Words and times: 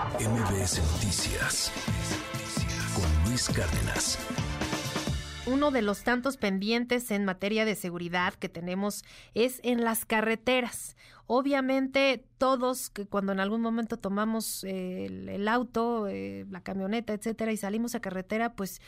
MBS 0.00 0.80
Noticias 0.94 1.70
con 2.94 3.28
Luis 3.28 3.50
Cárdenas. 3.50 4.18
Uno 5.46 5.70
de 5.70 5.82
los 5.82 6.04
tantos 6.04 6.38
pendientes 6.38 7.10
en 7.10 7.26
materia 7.26 7.66
de 7.66 7.74
seguridad 7.74 8.32
que 8.32 8.48
tenemos 8.48 9.04
es 9.34 9.60
en 9.62 9.84
las 9.84 10.06
carreteras. 10.06 10.96
Obviamente 11.26 12.24
todos 12.38 12.88
que 12.88 13.04
cuando 13.04 13.32
en 13.32 13.40
algún 13.40 13.60
momento 13.60 13.98
tomamos 13.98 14.64
el, 14.64 15.46
auto, 15.48 16.08
eh, 16.08 16.46
la 16.50 16.62
camioneta, 16.62 17.12
etcétera, 17.12 17.52
y 17.52 17.58
salimos 17.58 17.94
a 17.94 18.00
carretera, 18.00 18.54
pues 18.54 18.80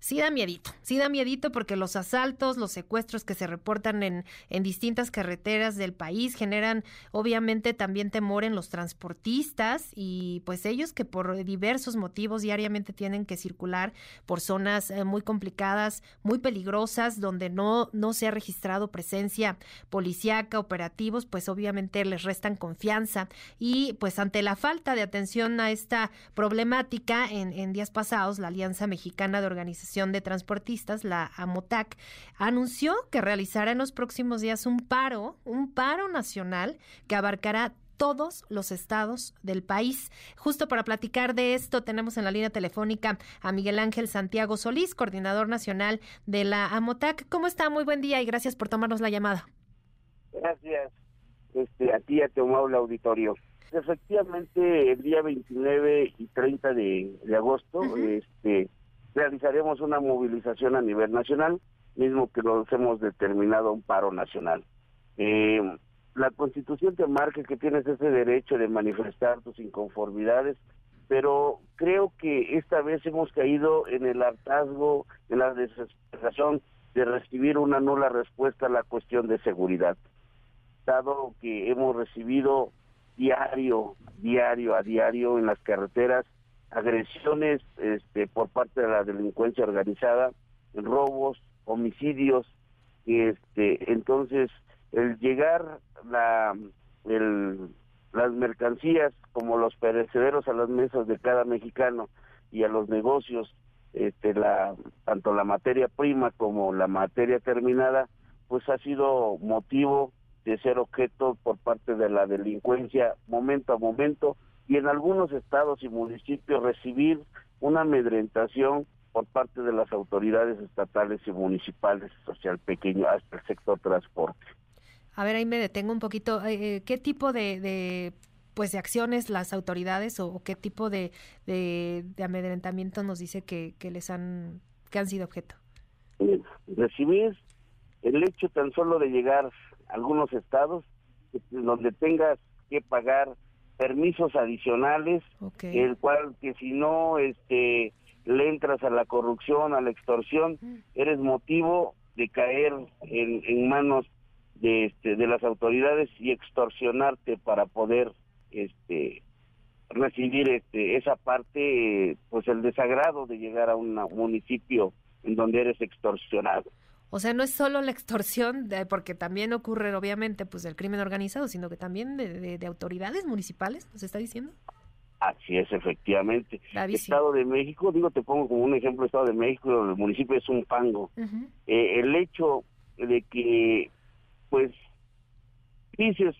sí 0.00 0.18
da 0.18 0.30
miedito, 0.30 0.72
sí 0.82 0.98
da 0.98 1.08
miedito 1.08 1.52
porque 1.52 1.76
los 1.76 1.94
asaltos, 1.94 2.56
los 2.56 2.72
secuestros 2.72 3.24
que 3.24 3.34
se 3.34 3.46
reportan 3.46 4.02
en, 4.02 4.24
en 4.48 4.62
distintas 4.62 5.10
carreteras 5.10 5.76
del 5.76 5.92
país 5.92 6.34
generan 6.34 6.84
obviamente 7.12 7.74
también 7.74 8.10
temor 8.10 8.44
en 8.44 8.54
los 8.54 8.70
transportistas 8.70 9.90
y 9.94 10.42
pues 10.46 10.64
ellos 10.66 10.92
que 10.92 11.04
por 11.04 11.44
diversos 11.44 11.96
motivos 11.96 12.42
diariamente 12.42 12.92
tienen 12.92 13.26
que 13.26 13.36
circular 13.36 13.92
por 14.26 14.40
zonas 14.40 14.90
eh, 14.90 15.04
muy 15.04 15.22
complicadas, 15.22 16.02
muy 16.22 16.38
peligrosas, 16.38 17.20
donde 17.20 17.50
no, 17.50 17.90
no 17.92 18.12
se 18.12 18.26
ha 18.26 18.30
registrado 18.30 18.90
presencia 18.90 19.58
policíaca, 19.90 20.58
operativos, 20.58 21.26
pues 21.26 21.48
obviamente 21.48 22.04
les 22.04 22.22
restan 22.22 22.56
confianza. 22.56 23.28
Y 23.58 23.94
pues 23.94 24.18
ante 24.18 24.42
la 24.42 24.56
falta 24.56 24.94
de 24.94 25.02
atención 25.02 25.60
a 25.60 25.70
esta 25.70 26.10
problemática 26.34 27.26
en, 27.30 27.52
en 27.52 27.72
días 27.72 27.90
pasados, 27.90 28.38
la 28.38 28.48
Alianza 28.48 28.86
Mexicana 28.86 29.40
de 29.40 29.46
De 29.90 30.20
Transportistas, 30.20 31.02
la 31.02 31.32
AMOTAC, 31.36 31.96
anunció 32.38 32.94
que 33.10 33.20
realizará 33.20 33.72
en 33.72 33.78
los 33.78 33.90
próximos 33.90 34.40
días 34.40 34.64
un 34.64 34.78
paro, 34.78 35.36
un 35.44 35.72
paro 35.72 36.08
nacional 36.08 36.78
que 37.08 37.16
abarcará 37.16 37.74
todos 37.96 38.44
los 38.48 38.70
estados 38.70 39.34
del 39.42 39.64
país. 39.64 40.12
Justo 40.36 40.68
para 40.68 40.84
platicar 40.84 41.34
de 41.34 41.54
esto, 41.54 41.82
tenemos 41.82 42.16
en 42.16 42.24
la 42.24 42.30
línea 42.30 42.50
telefónica 42.50 43.18
a 43.42 43.50
Miguel 43.50 43.80
Ángel 43.80 44.06
Santiago 44.06 44.56
Solís, 44.56 44.94
coordinador 44.94 45.48
nacional 45.48 46.00
de 46.24 46.44
la 46.44 46.68
AMOTAC. 46.68 47.28
¿Cómo 47.28 47.48
está? 47.48 47.68
Muy 47.68 47.82
buen 47.82 48.00
día 48.00 48.22
y 48.22 48.26
gracias 48.26 48.54
por 48.54 48.68
tomarnos 48.68 49.00
la 49.00 49.10
llamada. 49.10 49.46
Gracias. 50.32 50.92
Este, 51.52 51.92
a 51.92 51.98
ti, 51.98 52.22
a 52.22 52.28
tu 52.28 52.68
el 52.68 52.74
auditorio. 52.74 53.34
Efectivamente, 53.72 54.92
el 54.92 55.02
día 55.02 55.20
29 55.22 56.14
y 56.16 56.26
30 56.28 56.74
de, 56.74 57.18
agosto, 57.36 57.82
este, 57.96 58.68
realizaremos 59.14 59.80
una 59.80 60.00
movilización 60.00 60.76
a 60.76 60.82
nivel 60.82 61.12
nacional, 61.12 61.60
mismo 61.96 62.30
que 62.32 62.42
nos 62.42 62.70
hemos 62.72 63.00
determinado 63.00 63.72
un 63.72 63.82
paro 63.82 64.12
nacional. 64.12 64.64
Eh, 65.16 65.60
la 66.14 66.30
Constitución 66.30 66.96
te 66.96 67.06
marca 67.06 67.42
que 67.42 67.56
tienes 67.56 67.86
ese 67.86 68.10
derecho 68.10 68.58
de 68.58 68.68
manifestar 68.68 69.40
tus 69.42 69.58
inconformidades, 69.58 70.56
pero 71.08 71.58
creo 71.76 72.12
que 72.18 72.56
esta 72.56 72.82
vez 72.82 73.04
hemos 73.04 73.32
caído 73.32 73.86
en 73.88 74.06
el 74.06 74.22
hartazgo, 74.22 75.06
en 75.28 75.38
la 75.38 75.54
desesperación 75.54 76.62
de 76.94 77.04
recibir 77.04 77.58
una 77.58 77.80
nula 77.80 78.08
respuesta 78.08 78.66
a 78.66 78.70
la 78.70 78.82
cuestión 78.82 79.28
de 79.28 79.38
seguridad, 79.40 79.96
dado 80.86 81.34
que 81.40 81.70
hemos 81.70 81.94
recibido 81.96 82.72
diario, 83.16 83.96
diario 84.18 84.74
a 84.74 84.82
diario 84.82 85.38
en 85.38 85.46
las 85.46 85.58
carreteras 85.60 86.26
agresiones 86.70 87.62
este, 87.78 88.26
por 88.26 88.48
parte 88.48 88.80
de 88.80 88.88
la 88.88 89.04
delincuencia 89.04 89.64
organizada, 89.64 90.30
robos, 90.74 91.42
homicidios, 91.64 92.46
este, 93.06 93.92
entonces 93.92 94.50
el 94.92 95.18
llegar 95.18 95.80
la, 96.08 96.56
el, 97.06 97.68
las 98.12 98.32
mercancías 98.32 99.12
como 99.32 99.58
los 99.58 99.74
perecederos 99.76 100.46
a 100.48 100.52
las 100.52 100.68
mesas 100.68 101.06
de 101.06 101.18
cada 101.18 101.44
mexicano 101.44 102.08
y 102.50 102.64
a 102.64 102.68
los 102.68 102.88
negocios, 102.88 103.54
este, 103.92 104.34
la, 104.34 104.74
tanto 105.04 105.34
la 105.34 105.44
materia 105.44 105.88
prima 105.88 106.30
como 106.32 106.72
la 106.72 106.86
materia 106.86 107.38
terminada, 107.40 108.08
pues 108.48 108.68
ha 108.68 108.78
sido 108.78 109.38
motivo 109.38 110.12
de 110.44 110.58
ser 110.58 110.78
objeto 110.78 111.36
por 111.42 111.58
parte 111.58 111.94
de 111.94 112.08
la 112.08 112.26
delincuencia 112.26 113.14
momento 113.28 113.72
a 113.72 113.78
momento 113.78 114.36
y 114.70 114.76
en 114.76 114.86
algunos 114.86 115.32
estados 115.32 115.82
y 115.82 115.88
municipios 115.88 116.62
recibir 116.62 117.20
una 117.58 117.80
amedrentación 117.80 118.86
por 119.10 119.26
parte 119.26 119.62
de 119.62 119.72
las 119.72 119.90
autoridades 119.90 120.60
estatales 120.60 121.20
y 121.26 121.32
municipales, 121.32 122.12
social 122.24 122.56
pequeño, 122.60 123.04
hasta 123.08 123.38
el 123.38 123.46
sector 123.46 123.80
transporte. 123.80 124.46
A 125.16 125.24
ver, 125.24 125.34
ahí 125.34 125.44
me 125.44 125.58
detengo 125.58 125.92
un 125.92 125.98
poquito. 125.98 126.40
Eh, 126.46 126.76
eh, 126.76 126.82
¿Qué 126.84 126.98
tipo 126.98 127.32
de, 127.32 128.12
pues 128.54 128.70
de 128.70 128.78
acciones 128.78 129.28
las 129.28 129.52
autoridades 129.52 130.20
o, 130.20 130.40
qué 130.44 130.54
tipo 130.54 130.88
de, 130.88 131.10
de, 131.46 132.04
amedrentamiento 132.22 133.02
nos 133.02 133.18
dice 133.18 133.42
que, 133.42 133.74
que 133.80 133.90
les 133.90 134.08
han 134.08 134.60
que 134.88 135.00
han 135.00 135.08
sido 135.08 135.24
objeto? 135.24 135.56
Recibir 136.68 137.36
el 138.02 138.22
hecho 138.22 138.48
tan 138.50 138.70
solo 138.70 139.00
de 139.00 139.08
llegar 139.08 139.46
a 139.46 139.92
algunos 139.94 140.32
estados 140.32 140.84
donde 141.50 141.90
tengas 141.90 142.38
que 142.68 142.80
pagar 142.82 143.34
permisos 143.80 144.36
adicionales, 144.36 145.22
el 145.62 145.96
cual 145.96 146.36
que 146.42 146.52
si 146.54 146.72
no 146.72 147.18
este 147.18 147.94
le 148.26 148.48
entras 148.50 148.82
a 148.82 148.90
la 148.90 149.06
corrupción, 149.06 149.72
a 149.72 149.80
la 149.80 149.88
extorsión, 149.88 150.58
eres 150.94 151.18
motivo 151.18 151.94
de 152.14 152.28
caer 152.28 152.74
en, 153.00 153.42
en 153.42 153.68
manos 153.70 154.04
de 154.56 154.84
este 154.84 155.16
de 155.16 155.26
las 155.26 155.42
autoridades 155.42 156.10
y 156.18 156.30
extorsionarte 156.30 157.38
para 157.38 157.64
poder 157.64 158.12
este 158.50 159.22
recibir 159.88 160.50
este 160.50 160.96
esa 160.96 161.16
parte 161.16 162.18
pues 162.28 162.46
el 162.48 162.60
desagrado 162.60 163.24
de 163.26 163.38
llegar 163.38 163.70
a 163.70 163.76
un 163.76 163.94
municipio 163.94 164.92
en 165.22 165.36
donde 165.36 165.62
eres 165.62 165.80
extorsionado. 165.80 166.70
O 167.10 167.18
sea, 167.18 167.34
no 167.34 167.42
es 167.42 167.52
solo 167.52 167.82
la 167.82 167.90
extorsión, 167.90 168.68
porque 168.88 169.14
también 169.14 169.52
ocurre 169.52 169.94
obviamente 169.94 170.46
pues 170.46 170.62
del 170.62 170.76
crimen 170.76 171.00
organizado, 171.00 171.48
sino 171.48 171.68
que 171.68 171.76
también 171.76 172.16
de, 172.16 172.66
autoridades 172.66 173.26
municipales, 173.26 173.88
¿nos 173.92 174.04
está 174.04 174.18
diciendo? 174.18 174.52
Así 175.18 175.58
es, 175.58 175.70
efectivamente. 175.72 176.60
Estado 176.72 177.32
de 177.32 177.44
México, 177.44 177.92
digo, 177.92 178.10
te 178.10 178.22
pongo 178.22 178.48
como 178.48 178.62
un 178.62 178.74
ejemplo, 178.74 179.04
Estado 179.04 179.26
de 179.26 179.34
México, 179.34 179.70
el 179.70 179.96
municipio 179.96 180.36
es 180.36 180.48
un 180.48 180.64
pango. 180.64 181.10
Eh, 181.66 182.00
el 182.00 182.14
hecho 182.14 182.64
de 182.96 183.22
que, 183.22 183.90
pues, 184.48 184.70
dices 185.98 186.36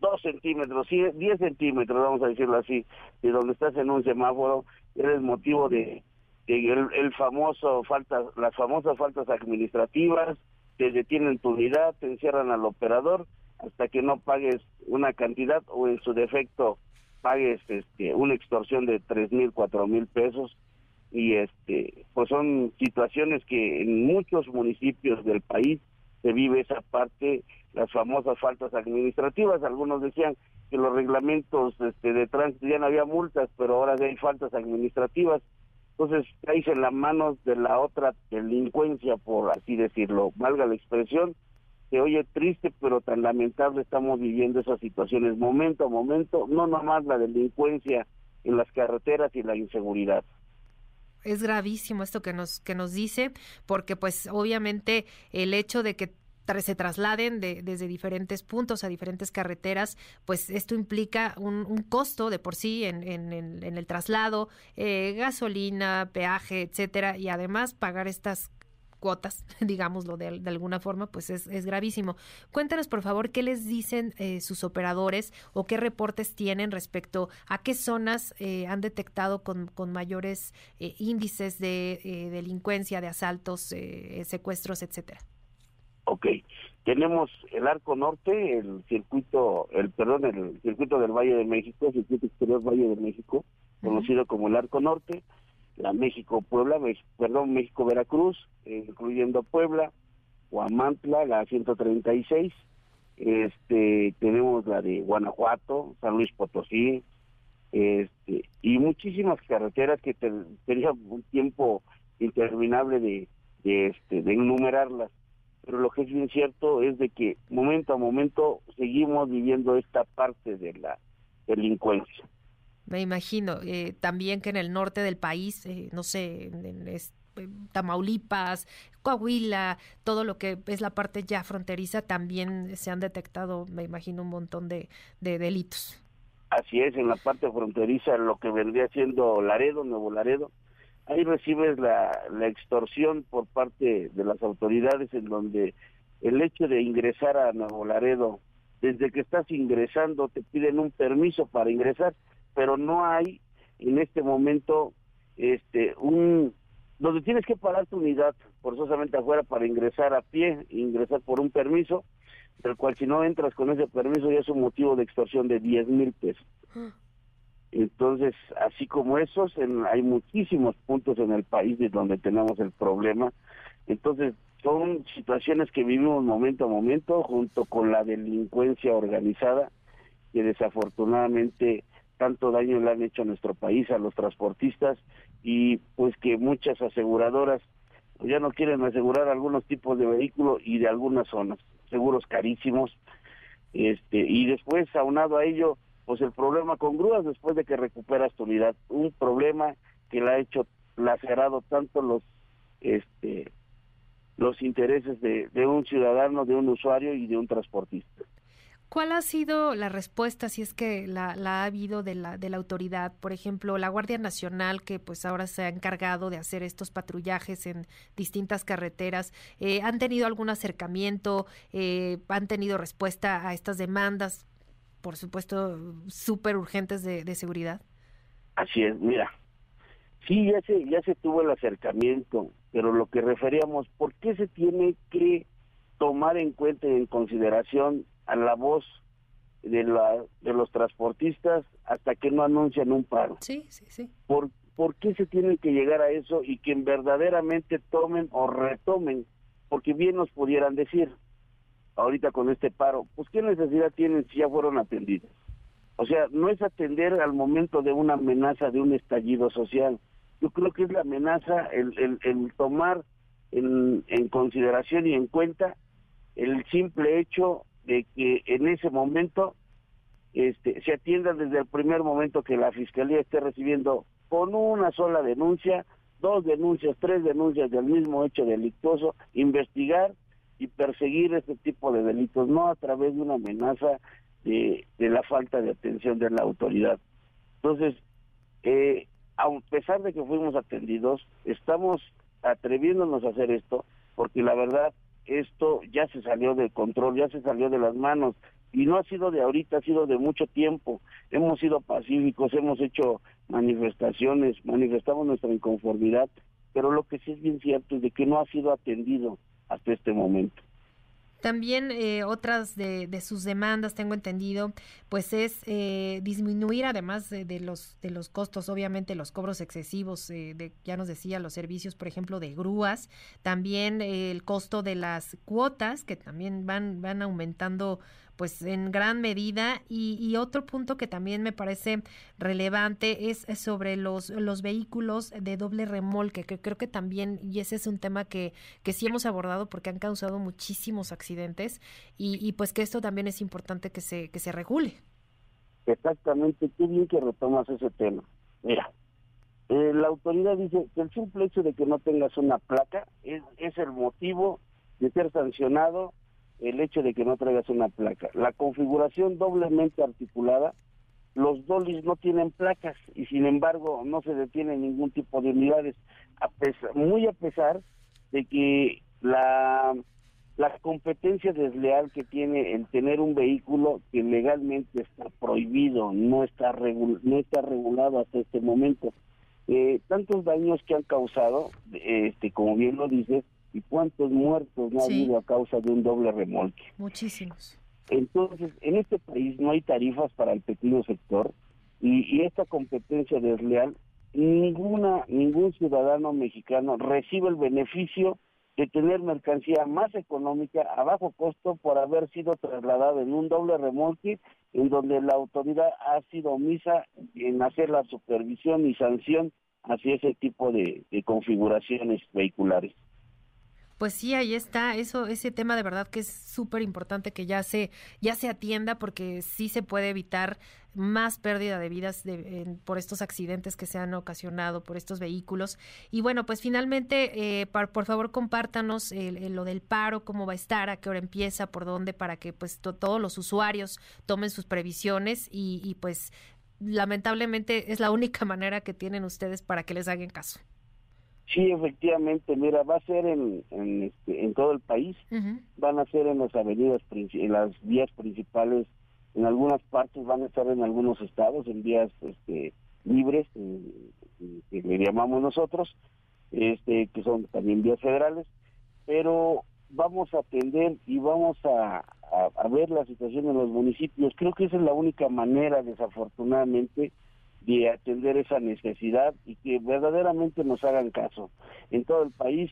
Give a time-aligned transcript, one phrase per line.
[0.00, 2.86] dos centímetros, diez centímetros, vamos a decirlo así,
[3.20, 4.64] de donde estás en un semáforo,
[4.94, 6.02] eres motivo de
[6.46, 10.38] el, famoso falta, las famosas faltas administrativas,
[10.76, 13.26] te detienen tu unidad, te encierran al operador
[13.58, 16.78] hasta que no pagues una cantidad o en su defecto
[17.22, 20.58] pagues este una extorsión de tres mil, cuatro mil pesos
[21.10, 25.80] y este pues son situaciones que en muchos municipios del país
[26.24, 27.44] se vive esa parte,
[27.74, 29.62] las famosas faltas administrativas.
[29.62, 30.36] Algunos decían
[30.70, 35.42] que los reglamentos este, de tránsito ya no había multas, pero ahora hay faltas administrativas.
[35.96, 41.36] Entonces caes en las manos de la otra delincuencia, por así decirlo, valga la expresión,
[41.90, 45.38] que oye triste, pero tan lamentable estamos viviendo esas situaciones.
[45.38, 48.08] Momento a momento, no nomás la delincuencia
[48.42, 50.24] en las carreteras y la inseguridad.
[51.22, 53.30] Es gravísimo esto que nos que nos dice
[53.64, 56.12] porque pues obviamente el hecho de que
[56.60, 62.38] se trasladen de, desde diferentes puntos a diferentes carreteras, pues esto implica un, costo de
[62.38, 68.50] por sí en, en, el traslado, eh, gasolina, peaje, etcétera, y además pagar estas
[69.00, 72.16] cuotas, digámoslo de, alguna forma, pues es, gravísimo.
[72.52, 77.62] Cuéntanos, por favor, qué les dicen eh, sus operadores o qué reportes tienen respecto a
[77.62, 83.74] qué zonas eh, han detectado con, con mayores índices de delincuencia, de asaltos,
[84.24, 85.20] secuestros, etcétera.
[86.04, 86.26] Ok,
[86.84, 91.94] tenemos el Arco Norte, el circuito, el perdón, el circuito del Valle de México, el
[91.94, 93.44] circuito exterior Valle de México,
[93.82, 95.22] conocido como el Arco Norte,
[95.76, 96.78] la México-Puebla,
[97.18, 98.36] perdón, México-Veracruz,
[98.66, 99.92] incluyendo Puebla,
[100.50, 102.52] Huamantla, la 136,
[103.16, 107.02] este, tenemos la de Guanajuato, San Luis Potosí,
[107.72, 111.82] este, y muchísimas carreteras que tenían un tiempo
[112.18, 113.28] interminable de,
[113.64, 115.10] de, este, de enumerarlas.
[115.64, 120.04] Pero lo que es bien cierto es de que momento a momento seguimos viviendo esta
[120.04, 120.98] parte de la
[121.46, 122.28] delincuencia.
[122.86, 123.60] Me imagino.
[123.62, 126.86] Eh, también que en el norte del país, eh, no sé, en,
[127.72, 128.68] Tamaulipas,
[129.02, 134.22] Coahuila, todo lo que es la parte ya fronteriza, también se han detectado, me imagino,
[134.22, 134.88] un montón de,
[135.20, 136.00] de delitos.
[136.50, 140.52] Así es, en la parte fronteriza, lo que vendría siendo Laredo, Nuevo Laredo,
[141.06, 142.12] ahí recibes la,
[142.46, 145.74] extorsión por parte de las autoridades en donde
[146.20, 148.40] el hecho de ingresar a Nuevo Laredo,
[148.80, 152.14] desde que estás ingresando te piden un permiso para ingresar,
[152.54, 153.40] pero no hay
[153.78, 154.92] en este momento
[155.36, 156.54] este un
[156.98, 161.50] donde tienes que parar tu unidad forzosamente afuera para ingresar a pie, ingresar por un
[161.50, 162.04] permiso,
[162.62, 165.58] del cual si no entras con ese permiso ya es un motivo de extorsión de
[165.60, 166.46] 10 mil pesos.
[167.74, 168.34] Entonces,
[168.64, 169.52] así como esos,
[169.90, 173.32] hay muchísimos puntos en el país de donde tenemos el problema.
[173.88, 179.70] Entonces, son situaciones que vivimos momento a momento junto con la delincuencia organizada
[180.32, 181.82] que desafortunadamente
[182.16, 184.96] tanto daño le han hecho a nuestro país, a los transportistas
[185.42, 187.60] y pues que muchas aseguradoras
[188.20, 191.58] ya no quieren asegurar algunos tipos de vehículos y de algunas zonas,
[191.90, 192.96] seguros carísimos.
[193.72, 198.32] Este, y después aunado a ello pues el problema con grúas después de que recuperas
[198.34, 199.74] tu unidad, un problema
[200.10, 200.66] que le ha hecho
[200.96, 202.22] lacerado tanto los
[202.80, 203.50] este
[204.36, 208.24] los intereses de, un ciudadano, de un usuario y de un transportista.
[208.88, 212.48] ¿Cuál ha sido la respuesta, si es que la, la, ha habido de la, de
[212.48, 213.12] la autoridad?
[213.18, 217.66] Por ejemplo, la Guardia Nacional, que pues ahora se ha encargado de hacer estos patrullajes
[217.66, 217.86] en
[218.16, 221.46] distintas carreteras, eh, ¿han tenido algún acercamiento?
[221.72, 224.46] Eh, ¿Han tenido respuesta a estas demandas?
[225.04, 227.82] Por supuesto, súper urgentes de, de, seguridad?
[228.56, 229.30] Así es, mira,
[230.26, 234.48] sí, ya se, ya se tuvo el acercamiento, pero lo que referíamos, ¿por qué se
[234.48, 235.46] tiene que
[235.98, 238.82] tomar en cuenta y en consideración a la voz
[239.62, 243.36] de, la, de los transportistas hasta que no anuncian un paro?
[243.42, 244.10] Sí, sí, sí.
[244.26, 249.26] ¿Por, ¿Por qué se tiene que llegar a eso y que verdaderamente tomen o retomen?
[249.68, 251.12] Porque bien nos pudieran decir,
[251.96, 255.30] ahorita con este paro, pues qué necesidad tienen si ya fueron atendidos.
[255.96, 259.98] O sea, no es atender al momento de una amenaza de un estallido social.
[260.40, 263.04] Yo creo que es la amenaza el, el, tomar
[263.52, 265.76] en, en consideración y en cuenta
[266.34, 269.54] el simple hecho de que en ese momento
[270.32, 275.22] este, se atienda desde el primer momento que la fiscalía esté recibiendo con una sola
[275.22, 275.86] denuncia,
[276.20, 280.12] dos denuncias, tres denuncias del mismo hecho delictuoso, investigar
[280.58, 283.98] y perseguir este tipo de delitos, no a través de una amenaza
[284.44, 286.98] de, de la falta de atención de la autoridad.
[287.56, 287.94] Entonces,
[288.62, 289.06] eh,
[289.36, 292.02] a pesar de que fuimos atendidos, estamos
[292.42, 294.92] atreviéndonos a hacer esto, porque la verdad,
[295.26, 298.36] esto ya se salió de control, ya se salió de las manos,
[298.72, 301.00] y no ha sido de ahorita, ha sido de mucho tiempo.
[301.30, 306.28] Hemos sido pacíficos, hemos hecho manifestaciones, manifestamos nuestra inconformidad,
[306.72, 309.38] pero lo que sí es bien cierto es de que no ha sido atendido
[309.74, 310.62] hasta este momento.
[311.44, 314.72] También eh, otras de, sus demandas, tengo entendido,
[315.10, 320.54] pues es eh, disminuir además de, los de los costos, obviamente los cobros excesivos, eh,
[320.56, 323.10] de ya nos decía los servicios, por ejemplo, de grúas,
[323.42, 328.00] también el costo de las cuotas que también van van aumentando
[328.36, 332.02] pues en gran medida y, otro punto que también me parece
[332.38, 337.76] relevante es sobre los, los vehículos de doble remolque, que creo que también, y ese
[337.76, 341.80] es un tema que, que sí hemos abordado porque han causado muchísimos accidentes
[342.18, 344.94] y, pues que esto también es importante que se, que se regule.
[345.86, 348.22] Exactamente, qué bien que retomas ese tema.
[348.62, 348.90] Mira,
[349.68, 353.42] eh, la autoridad dice que el simple hecho de que no tengas una placa es,
[353.58, 354.60] es el motivo
[355.00, 356.12] de ser sancionado
[356.60, 358.28] el hecho de que no traigas una placa.
[358.34, 360.74] La configuración doblemente articulada,
[361.34, 365.96] los dolis no tienen placas y sin embargo no se detiene ningún tipo de unidades,
[366.40, 367.80] a pesar, muy a pesar
[368.30, 369.94] de que la,
[370.56, 376.72] la competencia desleal que tiene el tener un vehículo que legalmente está prohibido, no está,
[376.72, 379.12] no está regulado hasta este momento.
[379.66, 383.44] Eh, tantos daños que han causado, este, como bien lo dices,
[383.74, 386.84] y cuántos muertos no ha habido a causa de un doble remolque.
[386.96, 387.78] Muchísimos.
[388.08, 391.52] Entonces, en este país no hay tarifas para el pequeño sector,
[392.00, 393.96] y, esta competencia desleal,
[394.34, 398.38] ninguna, ningún ciudadano mexicano recibe el beneficio
[398.76, 403.78] de tener mercancía más económica a bajo costo por haber sido trasladada en un doble
[403.78, 404.38] remolque
[404.74, 409.52] en donde la autoridad ha sido omisa en hacer la supervisión y sanción
[409.84, 412.92] hacia ese tipo de configuraciones vehiculares.
[414.04, 417.62] Pues sí, ahí está, eso, ese tema de verdad que es súper importante que ya
[417.62, 420.58] se, ya se atienda porque sí se puede evitar
[420.92, 422.22] más pérdida de vidas
[422.84, 425.78] por estos accidentes que se han ocasionado por estos vehículos.
[426.10, 430.90] Y bueno, pues finalmente, eh, por favor, compártanos lo del paro, cómo va a estar,
[430.90, 435.48] a qué hora empieza, por dónde, para que pues todos los usuarios tomen sus previsiones
[435.50, 436.30] y, y pues
[436.78, 440.60] lamentablemente es la única manera que tienen ustedes para que les hagan caso.
[441.46, 445.16] Sí, efectivamente, mira, va a ser en, en, este, en todo el país,
[445.76, 448.86] van a ser en las avenidas, en las vías principales,
[449.34, 452.72] en algunas partes van a estar en algunos estados, en vías este,
[453.04, 455.94] libres, que le llamamos nosotros,
[456.50, 458.46] este, que son también vías federales,
[459.04, 462.04] pero vamos a atender y vamos a,
[462.56, 464.32] a ver la situación en los municipios.
[464.36, 467.12] Creo que esa es la única manera, desafortunadamente,
[467.66, 471.50] de atender esa necesidad y que verdaderamente nos hagan caso.
[471.90, 472.70] En todo el país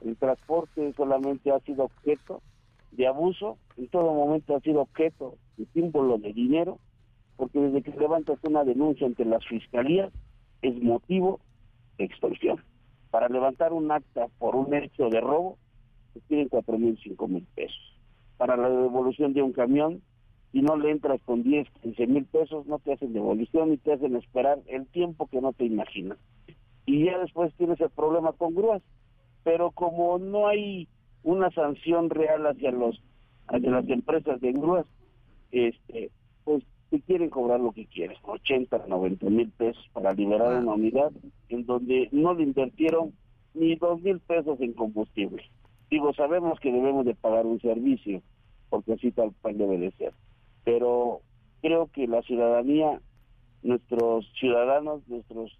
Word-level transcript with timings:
el 0.00 0.16
transporte 0.16 0.92
solamente 0.96 1.50
ha 1.50 1.58
sido 1.60 1.84
objeto 1.84 2.40
de 2.92 3.06
abuso, 3.06 3.58
en 3.76 3.88
todo 3.88 4.14
momento 4.14 4.56
ha 4.56 4.60
sido 4.60 4.82
objeto 4.82 5.34
de 5.56 5.66
símbolo 5.74 6.18
de 6.18 6.32
dinero, 6.32 6.78
porque 7.36 7.58
desde 7.58 7.82
que 7.82 7.98
levantas 7.98 8.38
una 8.44 8.64
denuncia 8.64 9.06
ante 9.06 9.24
las 9.24 9.44
fiscalías 9.46 10.12
es 10.62 10.80
motivo 10.82 11.40
de 11.98 12.04
extorsión. 12.04 12.62
Para 13.10 13.28
levantar 13.28 13.72
un 13.72 13.90
acta 13.90 14.26
por 14.38 14.54
un 14.54 14.72
hecho 14.74 15.08
de 15.08 15.20
robo, 15.20 15.58
se 16.14 16.20
piden 16.20 16.48
cuatro 16.48 16.78
mil, 16.78 16.98
cinco 17.02 17.28
mil 17.28 17.46
pesos. 17.54 17.98
Para 18.36 18.56
la 18.56 18.68
devolución 18.68 19.32
de 19.32 19.42
un 19.42 19.52
camión, 19.52 20.02
y 20.52 20.62
no 20.62 20.76
le 20.76 20.90
entras 20.90 21.20
con 21.22 21.42
10, 21.42 21.68
15 21.82 22.06
mil 22.06 22.24
pesos, 22.24 22.66
no 22.66 22.78
te 22.78 22.92
hacen 22.92 23.12
devolución 23.12 23.72
y 23.72 23.76
te 23.76 23.92
hacen 23.92 24.16
esperar 24.16 24.58
el 24.66 24.86
tiempo 24.86 25.26
que 25.26 25.40
no 25.40 25.52
te 25.52 25.64
imaginas. 25.64 26.18
Y 26.86 27.04
ya 27.04 27.18
después 27.18 27.52
tienes 27.54 27.80
el 27.80 27.90
problema 27.90 28.32
con 28.32 28.54
grúas. 28.54 28.82
Pero 29.44 29.70
como 29.70 30.18
no 30.18 30.48
hay 30.48 30.88
una 31.22 31.50
sanción 31.50 32.10
real 32.10 32.46
hacia 32.46 32.70
los 32.70 33.00
hacia 33.46 33.70
las 33.70 33.88
empresas 33.88 34.40
de 34.40 34.52
grúas, 34.52 34.86
este, 35.52 36.10
pues 36.44 36.62
te 36.90 37.00
quieren 37.00 37.30
cobrar 37.30 37.60
lo 37.60 37.72
que 37.72 37.86
quieres, 37.86 38.18
80, 38.22 38.86
90 38.86 39.26
mil 39.30 39.50
pesos 39.50 39.88
para 39.92 40.12
liberar 40.12 40.62
una 40.62 40.74
unidad 40.74 41.12
en 41.48 41.64
donde 41.64 42.08
no 42.12 42.34
le 42.34 42.44
invirtieron 42.44 43.12
ni 43.54 43.74
dos 43.76 44.02
mil 44.02 44.20
pesos 44.20 44.60
en 44.60 44.74
combustible. 44.74 45.42
Digo, 45.90 46.12
sabemos 46.12 46.60
que 46.60 46.72
debemos 46.72 47.06
de 47.06 47.14
pagar 47.14 47.46
un 47.46 47.60
servicio, 47.60 48.22
porque 48.68 48.94
así 48.94 49.10
tal 49.12 49.32
cual 49.40 49.56
debe 49.56 49.78
de 49.78 49.90
ser 49.92 50.12
pero 50.68 51.22
creo 51.62 51.90
que 51.94 52.06
la 52.06 52.20
ciudadanía, 52.20 53.00
nuestros 53.62 54.30
ciudadanos, 54.38 55.00
nuestros 55.08 55.58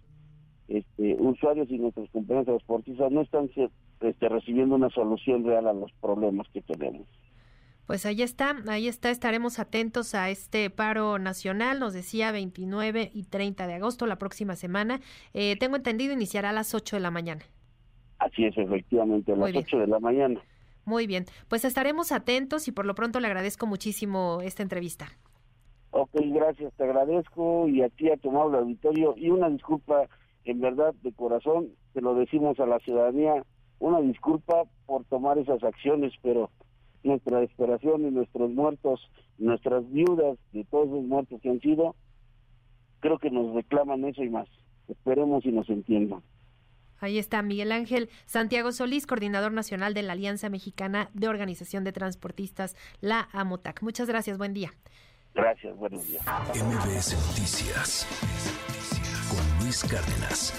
este, 0.67 1.15
usuarios 1.17 1.67
y 1.71 1.79
nuestros 1.79 2.11
compañeros 2.11 2.45
transportistas 2.45 3.11
no 3.11 3.21
están 3.21 3.49
este, 4.01 4.29
recibiendo 4.29 4.75
una 4.75 4.91
solución 4.91 5.43
real 5.43 5.65
a 5.65 5.73
los 5.73 5.91
problemas 5.93 6.47
que 6.53 6.61
tenemos. 6.61 7.07
Pues 7.87 8.05
ahí 8.05 8.21
está, 8.21 8.55
ahí 8.67 8.87
está, 8.87 9.09
estaremos 9.09 9.57
atentos 9.57 10.13
a 10.13 10.29
este 10.29 10.69
paro 10.69 11.17
nacional, 11.17 11.79
nos 11.79 11.93
decía 11.93 12.31
29 12.31 13.09
y 13.11 13.23
30 13.23 13.65
de 13.65 13.73
agosto, 13.73 14.05
la 14.05 14.17
próxima 14.19 14.55
semana. 14.55 14.99
Eh, 15.33 15.55
tengo 15.59 15.75
entendido, 15.75 16.13
iniciará 16.13 16.51
a 16.51 16.53
las 16.53 16.75
8 16.75 16.97
de 16.97 16.99
la 16.99 17.09
mañana. 17.09 17.41
Así 18.19 18.45
es, 18.45 18.55
efectivamente, 18.55 19.31
a 19.31 19.37
las 19.37 19.55
8 19.55 19.79
de 19.79 19.87
la 19.87 19.99
mañana. 19.99 20.39
Muy 20.89 21.05
bien, 21.05 21.25
pues 21.47 21.65
estaremos 21.65 22.11
atentos 22.11 22.67
y 22.67 22.71
por 22.71 22.87
lo 22.87 22.95
pronto 22.95 23.19
le 23.19 23.27
agradezco 23.27 23.67
muchísimo 23.67 24.39
esta 24.41 24.63
entrevista. 24.63 25.05
Ok, 25.91 26.09
gracias, 26.15 26.73
te 26.73 26.83
agradezco 26.83 27.67
y 27.67 27.83
a 27.83 27.89
ti, 27.89 28.09
a 28.09 28.17
tu 28.17 28.31
amable 28.31 28.57
auditorio 28.57 29.13
y 29.15 29.29
una 29.29 29.51
disculpa, 29.51 30.07
en 30.45 30.59
verdad, 30.59 30.95
de 31.03 31.13
corazón, 31.13 31.67
te 31.93 32.01
lo 32.01 32.15
decimos 32.15 32.59
a 32.59 32.65
la 32.65 32.79
ciudadanía, 32.79 33.43
una 33.77 34.01
disculpa 34.01 34.63
por 34.87 35.05
tomar 35.05 35.37
esas 35.37 35.63
acciones, 35.63 36.11
pero 36.23 36.49
nuestra 37.03 37.39
desesperación 37.39 38.07
y 38.07 38.09
nuestros 38.09 38.49
muertos, 38.49 39.11
nuestras 39.37 39.87
viudas 39.91 40.39
de 40.53 40.63
todos 40.63 40.89
los 40.89 41.03
muertos 41.03 41.39
que 41.39 41.51
han 41.51 41.59
sido, 41.59 41.93
creo 42.99 43.19
que 43.19 43.29
nos 43.29 43.53
reclaman 43.53 44.05
eso 44.05 44.23
y 44.23 44.29
más. 44.31 44.47
Esperemos 44.87 45.45
y 45.45 45.51
nos 45.51 45.69
entiendan. 45.69 46.23
Ahí 46.99 47.17
está 47.17 47.41
Miguel 47.41 47.71
Ángel 47.71 48.09
Santiago 48.25 48.71
Solís, 48.71 49.07
coordinador 49.07 49.51
nacional 49.51 49.93
de 49.93 50.03
la 50.03 50.13
Alianza 50.13 50.49
Mexicana 50.49 51.09
de 51.13 51.27
Organización 51.27 51.83
de 51.83 51.91
Transportistas, 51.91 52.75
la 53.01 53.29
AMOTAC. 53.31 53.81
Muchas 53.81 54.07
gracias, 54.07 54.37
buen 54.37 54.53
día. 54.53 54.71
Gracias, 55.33 55.75
buenos 55.77 56.07
días. 56.07 56.23
MBS 56.55 57.13
Noticias 57.27 58.07
con 59.29 59.63
Luis 59.63 59.83
Cárdenas. 59.83 60.53